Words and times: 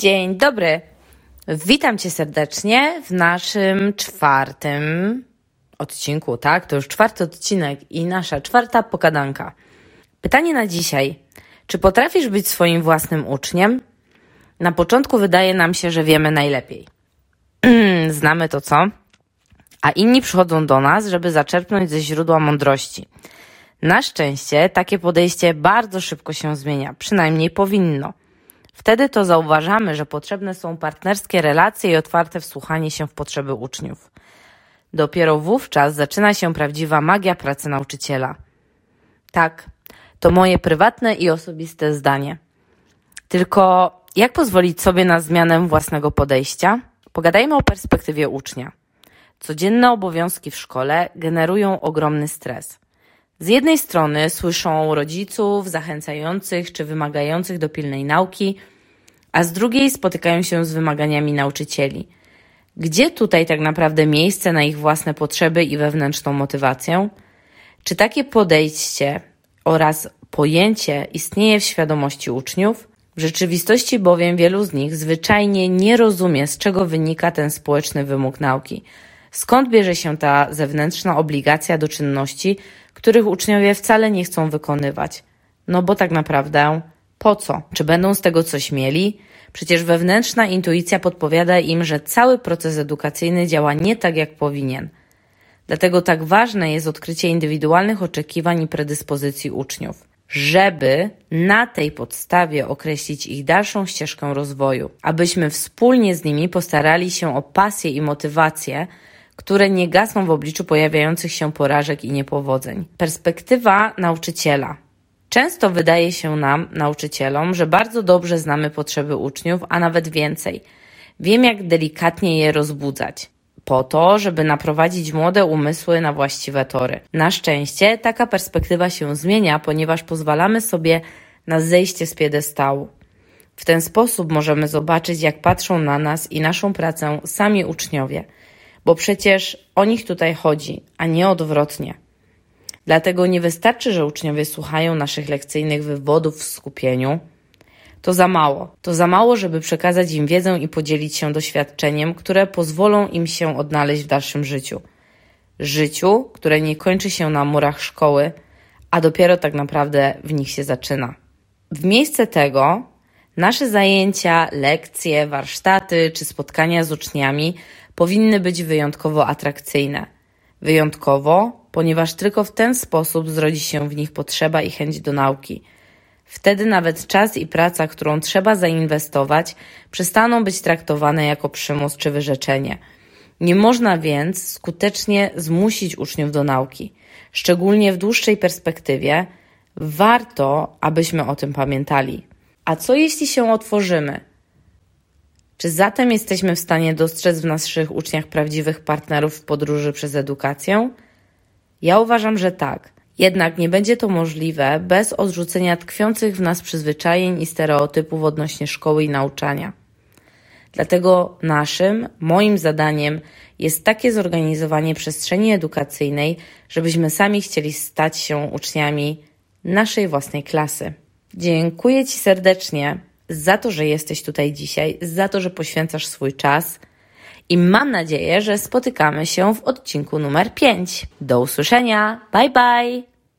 Dzień 0.00 0.36
dobry. 0.36 0.80
Witam 1.48 1.98
Cię 1.98 2.10
serdecznie 2.10 3.02
w 3.04 3.10
naszym 3.10 3.94
czwartym 3.94 5.24
odcinku, 5.78 6.36
tak? 6.36 6.66
To 6.66 6.76
już 6.76 6.88
czwarty 6.88 7.24
odcinek 7.24 7.90
i 7.90 8.06
nasza 8.06 8.40
czwarta 8.40 8.82
pokadanka. 8.82 9.54
Pytanie 10.20 10.54
na 10.54 10.66
dzisiaj. 10.66 11.18
Czy 11.66 11.78
potrafisz 11.78 12.28
być 12.28 12.48
swoim 12.48 12.82
własnym 12.82 13.26
uczniem? 13.26 13.80
Na 14.60 14.72
początku 14.72 15.18
wydaje 15.18 15.54
nam 15.54 15.74
się, 15.74 15.90
że 15.90 16.04
wiemy 16.04 16.30
najlepiej. 16.30 16.86
Znamy 18.10 18.48
to 18.48 18.60
co? 18.60 18.86
A 19.82 19.90
inni 19.90 20.20
przychodzą 20.20 20.66
do 20.66 20.80
nas, 20.80 21.06
żeby 21.06 21.30
zaczerpnąć 21.30 21.90
ze 21.90 22.00
źródła 22.00 22.40
mądrości. 22.40 23.06
Na 23.82 24.02
szczęście 24.02 24.68
takie 24.68 24.98
podejście 24.98 25.54
bardzo 25.54 26.00
szybko 26.00 26.32
się 26.32 26.56
zmienia, 26.56 26.94
przynajmniej 26.94 27.50
powinno. 27.50 28.12
Wtedy 28.80 29.08
to 29.08 29.24
zauważamy, 29.24 29.94
że 29.94 30.06
potrzebne 30.06 30.54
są 30.54 30.76
partnerskie 30.76 31.42
relacje 31.42 31.90
i 31.90 31.96
otwarte 31.96 32.40
wsłuchanie 32.40 32.90
się 32.90 33.06
w 33.06 33.14
potrzeby 33.14 33.54
uczniów. 33.54 34.10
Dopiero 34.94 35.38
wówczas 35.38 35.94
zaczyna 35.94 36.34
się 36.34 36.54
prawdziwa 36.54 37.00
magia 37.00 37.34
pracy 37.34 37.68
nauczyciela. 37.68 38.34
Tak, 39.32 39.70
to 40.20 40.30
moje 40.30 40.58
prywatne 40.58 41.14
i 41.14 41.30
osobiste 41.30 41.94
zdanie. 41.94 42.38
Tylko 43.28 43.92
jak 44.16 44.32
pozwolić 44.32 44.80
sobie 44.80 45.04
na 45.04 45.20
zmianę 45.20 45.68
własnego 45.68 46.10
podejścia? 46.10 46.80
Pogadajmy 47.12 47.56
o 47.56 47.62
perspektywie 47.62 48.28
ucznia. 48.28 48.72
Codzienne 49.40 49.92
obowiązki 49.92 50.50
w 50.50 50.56
szkole 50.56 51.08
generują 51.16 51.80
ogromny 51.80 52.28
stres. 52.28 52.78
Z 53.40 53.48
jednej 53.48 53.78
strony 53.78 54.30
słyszą 54.30 54.94
rodziców 54.94 55.70
zachęcających 55.70 56.72
czy 56.72 56.84
wymagających 56.84 57.58
do 57.58 57.68
pilnej 57.68 58.04
nauki, 58.04 58.56
a 59.32 59.44
z 59.44 59.52
drugiej 59.52 59.90
spotykają 59.90 60.42
się 60.42 60.64
z 60.64 60.72
wymaganiami 60.72 61.32
nauczycieli. 61.32 62.08
Gdzie 62.76 63.10
tutaj 63.10 63.46
tak 63.46 63.60
naprawdę 63.60 64.06
miejsce 64.06 64.52
na 64.52 64.62
ich 64.62 64.78
własne 64.78 65.14
potrzeby 65.14 65.64
i 65.64 65.76
wewnętrzną 65.76 66.32
motywację? 66.32 67.08
Czy 67.84 67.96
takie 67.96 68.24
podejście 68.24 69.20
oraz 69.64 70.08
pojęcie 70.30 71.06
istnieje 71.12 71.60
w 71.60 71.64
świadomości 71.64 72.30
uczniów? 72.30 72.88
W 73.16 73.20
rzeczywistości 73.20 73.98
bowiem 73.98 74.36
wielu 74.36 74.64
z 74.64 74.72
nich 74.72 74.96
zwyczajnie 74.96 75.68
nie 75.68 75.96
rozumie, 75.96 76.46
z 76.46 76.58
czego 76.58 76.86
wynika 76.86 77.30
ten 77.30 77.50
społeczny 77.50 78.04
wymóg 78.04 78.40
nauki. 78.40 78.82
Skąd 79.30 79.70
bierze 79.70 79.96
się 79.96 80.16
ta 80.16 80.48
zewnętrzna 80.50 81.16
obligacja 81.18 81.78
do 81.78 81.88
czynności, 81.88 82.56
których 82.94 83.26
uczniowie 83.26 83.74
wcale 83.74 84.10
nie 84.10 84.24
chcą 84.24 84.50
wykonywać? 84.50 85.24
No 85.68 85.82
bo 85.82 85.94
tak 85.94 86.10
naprawdę 86.10 86.80
po 87.18 87.36
co? 87.36 87.62
Czy 87.74 87.84
będą 87.84 88.14
z 88.14 88.20
tego 88.20 88.42
coś 88.42 88.72
mieli? 88.72 89.18
Przecież 89.52 89.84
wewnętrzna 89.84 90.46
intuicja 90.46 90.98
podpowiada 90.98 91.58
im, 91.58 91.84
że 91.84 92.00
cały 92.00 92.38
proces 92.38 92.78
edukacyjny 92.78 93.46
działa 93.46 93.74
nie 93.74 93.96
tak, 93.96 94.16
jak 94.16 94.34
powinien. 94.34 94.88
Dlatego 95.66 96.02
tak 96.02 96.24
ważne 96.24 96.72
jest 96.72 96.86
odkrycie 96.86 97.28
indywidualnych 97.28 98.02
oczekiwań 98.02 98.62
i 98.62 98.68
predyspozycji 98.68 99.50
uczniów, 99.50 100.08
żeby 100.28 101.10
na 101.30 101.66
tej 101.66 101.92
podstawie 101.92 102.68
określić 102.68 103.26
ich 103.26 103.44
dalszą 103.44 103.86
ścieżkę 103.86 104.34
rozwoju, 104.34 104.90
abyśmy 105.02 105.50
wspólnie 105.50 106.16
z 106.16 106.24
nimi 106.24 106.48
postarali 106.48 107.10
się 107.10 107.36
o 107.36 107.42
pasję 107.42 107.90
i 107.90 108.00
motywację, 108.00 108.86
które 109.40 109.70
nie 109.70 109.88
gasną 109.88 110.26
w 110.26 110.30
obliczu 110.30 110.64
pojawiających 110.64 111.32
się 111.32 111.52
porażek 111.52 112.04
i 112.04 112.12
niepowodzeń. 112.12 112.84
Perspektywa 112.96 113.92
nauczyciela 113.98 114.76
Często 115.28 115.70
wydaje 115.70 116.12
się 116.12 116.36
nam, 116.36 116.68
nauczycielom, 116.72 117.54
że 117.54 117.66
bardzo 117.66 118.02
dobrze 118.02 118.38
znamy 118.38 118.70
potrzeby 118.70 119.16
uczniów, 119.16 119.60
a 119.68 119.80
nawet 119.80 120.08
więcej. 120.08 120.60
Wiem, 121.20 121.44
jak 121.44 121.66
delikatnie 121.66 122.38
je 122.38 122.52
rozbudzać. 122.52 123.30
Po 123.64 123.84
to, 123.84 124.18
żeby 124.18 124.44
naprowadzić 124.44 125.12
młode 125.12 125.44
umysły 125.44 126.00
na 126.00 126.12
właściwe 126.12 126.64
tory. 126.64 127.00
Na 127.12 127.30
szczęście 127.30 127.98
taka 127.98 128.26
perspektywa 128.26 128.90
się 128.90 129.16
zmienia, 129.16 129.58
ponieważ 129.58 130.02
pozwalamy 130.02 130.60
sobie 130.60 131.00
na 131.46 131.60
zejście 131.60 132.06
z 132.06 132.14
piedestału. 132.14 132.88
W 133.56 133.64
ten 133.64 133.80
sposób 133.82 134.32
możemy 134.32 134.68
zobaczyć, 134.68 135.20
jak 135.20 135.40
patrzą 135.40 135.78
na 135.78 135.98
nas 135.98 136.32
i 136.32 136.40
naszą 136.40 136.72
pracę 136.72 137.20
sami 137.24 137.64
uczniowie, 137.64 138.24
bo 138.84 138.94
przecież 138.94 139.68
o 139.74 139.84
nich 139.84 140.04
tutaj 140.04 140.34
chodzi, 140.34 140.82
a 140.98 141.06
nie 141.06 141.28
odwrotnie. 141.28 141.94
Dlatego 142.86 143.26
nie 143.26 143.40
wystarczy, 143.40 143.92
że 143.92 144.06
uczniowie 144.06 144.44
słuchają 144.44 144.94
naszych 144.94 145.28
lekcyjnych 145.28 145.84
wywodów 145.84 146.36
w 146.36 146.42
skupieniu. 146.42 147.18
To 148.02 148.14
za 148.14 148.28
mało. 148.28 148.74
To 148.82 148.94
za 148.94 149.06
mało, 149.06 149.36
żeby 149.36 149.60
przekazać 149.60 150.12
im 150.12 150.26
wiedzę 150.26 150.58
i 150.58 150.68
podzielić 150.68 151.16
się 151.16 151.32
doświadczeniem, 151.32 152.14
które 152.14 152.46
pozwolą 152.46 153.08
im 153.08 153.26
się 153.26 153.58
odnaleźć 153.58 154.02
w 154.02 154.06
dalszym 154.06 154.44
życiu. 154.44 154.80
Życiu, 155.58 156.30
które 156.32 156.60
nie 156.60 156.76
kończy 156.76 157.10
się 157.10 157.30
na 157.30 157.44
murach 157.44 157.82
szkoły, 157.82 158.32
a 158.90 159.00
dopiero 159.00 159.36
tak 159.36 159.54
naprawdę 159.54 160.14
w 160.24 160.32
nich 160.32 160.50
się 160.50 160.64
zaczyna. 160.64 161.14
W 161.70 161.84
miejsce 161.84 162.26
tego 162.26 162.82
nasze 163.36 163.70
zajęcia, 163.70 164.48
lekcje, 164.52 165.26
warsztaty 165.26 166.10
czy 166.14 166.24
spotkania 166.24 166.84
z 166.84 166.92
uczniami 166.92 167.54
powinny 168.00 168.40
być 168.40 168.62
wyjątkowo 168.62 169.26
atrakcyjne. 169.26 170.06
Wyjątkowo, 170.62 171.52
ponieważ 171.72 172.14
tylko 172.14 172.44
w 172.44 172.52
ten 172.52 172.74
sposób 172.74 173.30
zrodzi 173.30 173.60
się 173.60 173.88
w 173.88 173.96
nich 173.96 174.12
potrzeba 174.12 174.62
i 174.62 174.70
chęć 174.70 175.00
do 175.00 175.12
nauki. 175.12 175.62
Wtedy 176.24 176.66
nawet 176.66 177.06
czas 177.06 177.36
i 177.36 177.46
praca, 177.46 177.86
którą 177.86 178.20
trzeba 178.20 178.54
zainwestować, 178.54 179.56
przestaną 179.90 180.44
być 180.44 180.60
traktowane 180.60 181.26
jako 181.26 181.48
przymus 181.48 181.96
czy 181.96 182.10
wyrzeczenie. 182.10 182.78
Nie 183.40 183.54
można 183.54 183.98
więc 183.98 184.52
skutecznie 184.52 185.30
zmusić 185.36 185.98
uczniów 185.98 186.32
do 186.32 186.44
nauki. 186.44 186.92
Szczególnie 187.32 187.92
w 187.92 187.96
dłuższej 187.96 188.36
perspektywie 188.36 189.26
warto, 189.76 190.76
abyśmy 190.80 191.26
o 191.26 191.36
tym 191.36 191.52
pamiętali. 191.52 192.26
A 192.64 192.76
co 192.76 192.94
jeśli 192.94 193.26
się 193.26 193.52
otworzymy? 193.52 194.29
Czy 195.60 195.70
zatem 195.70 196.12
jesteśmy 196.12 196.56
w 196.56 196.58
stanie 196.58 196.94
dostrzec 196.94 197.40
w 197.40 197.44
naszych 197.44 197.90
uczniach 197.90 198.26
prawdziwych 198.26 198.80
partnerów 198.80 199.34
w 199.34 199.42
podróży 199.42 199.92
przez 199.92 200.14
edukację? 200.14 200.90
Ja 201.82 202.00
uważam, 202.00 202.38
że 202.38 202.52
tak. 202.52 202.92
Jednak 203.18 203.58
nie 203.58 203.68
będzie 203.68 203.96
to 203.96 204.08
możliwe 204.08 204.80
bez 204.80 205.12
odrzucenia 205.12 205.76
tkwiących 205.76 206.36
w 206.36 206.40
nas 206.40 206.62
przyzwyczajeń 206.62 207.42
i 207.42 207.46
stereotypów 207.46 208.22
odnośnie 208.24 208.66
szkoły 208.66 209.04
i 209.04 209.08
nauczania. 209.08 209.72
Dlatego 210.72 211.38
naszym, 211.42 212.08
moim 212.20 212.58
zadaniem 212.58 213.20
jest 213.58 213.84
takie 213.84 214.12
zorganizowanie 214.12 214.94
przestrzeni 214.94 215.52
edukacyjnej, 215.52 216.36
żebyśmy 216.68 217.10
sami 217.10 217.42
chcieli 217.42 217.72
stać 217.72 218.18
się 218.18 218.50
uczniami 218.52 219.22
naszej 219.64 220.08
własnej 220.08 220.42
klasy. 220.42 220.92
Dziękuję 221.34 222.04
Ci 222.04 222.18
serdecznie 222.18 223.09
za 223.30 223.58
to, 223.58 223.70
że 223.70 223.86
jesteś 223.86 224.22
tutaj 224.22 224.52
dzisiaj, 224.52 224.98
za 225.02 225.28
to, 225.28 225.40
że 225.40 225.50
poświęcasz 225.50 226.06
swój 226.06 226.32
czas 226.32 226.80
i 227.48 227.58
mam 227.58 227.90
nadzieję, 227.90 228.40
że 228.40 228.58
spotykamy 228.58 229.26
się 229.26 229.54
w 229.54 229.62
odcinku 229.62 230.18
numer 230.18 230.54
5. 230.54 231.06
Do 231.20 231.40
usłyszenia. 231.40 232.20
Bye 232.32 232.50
bye. 232.50 233.09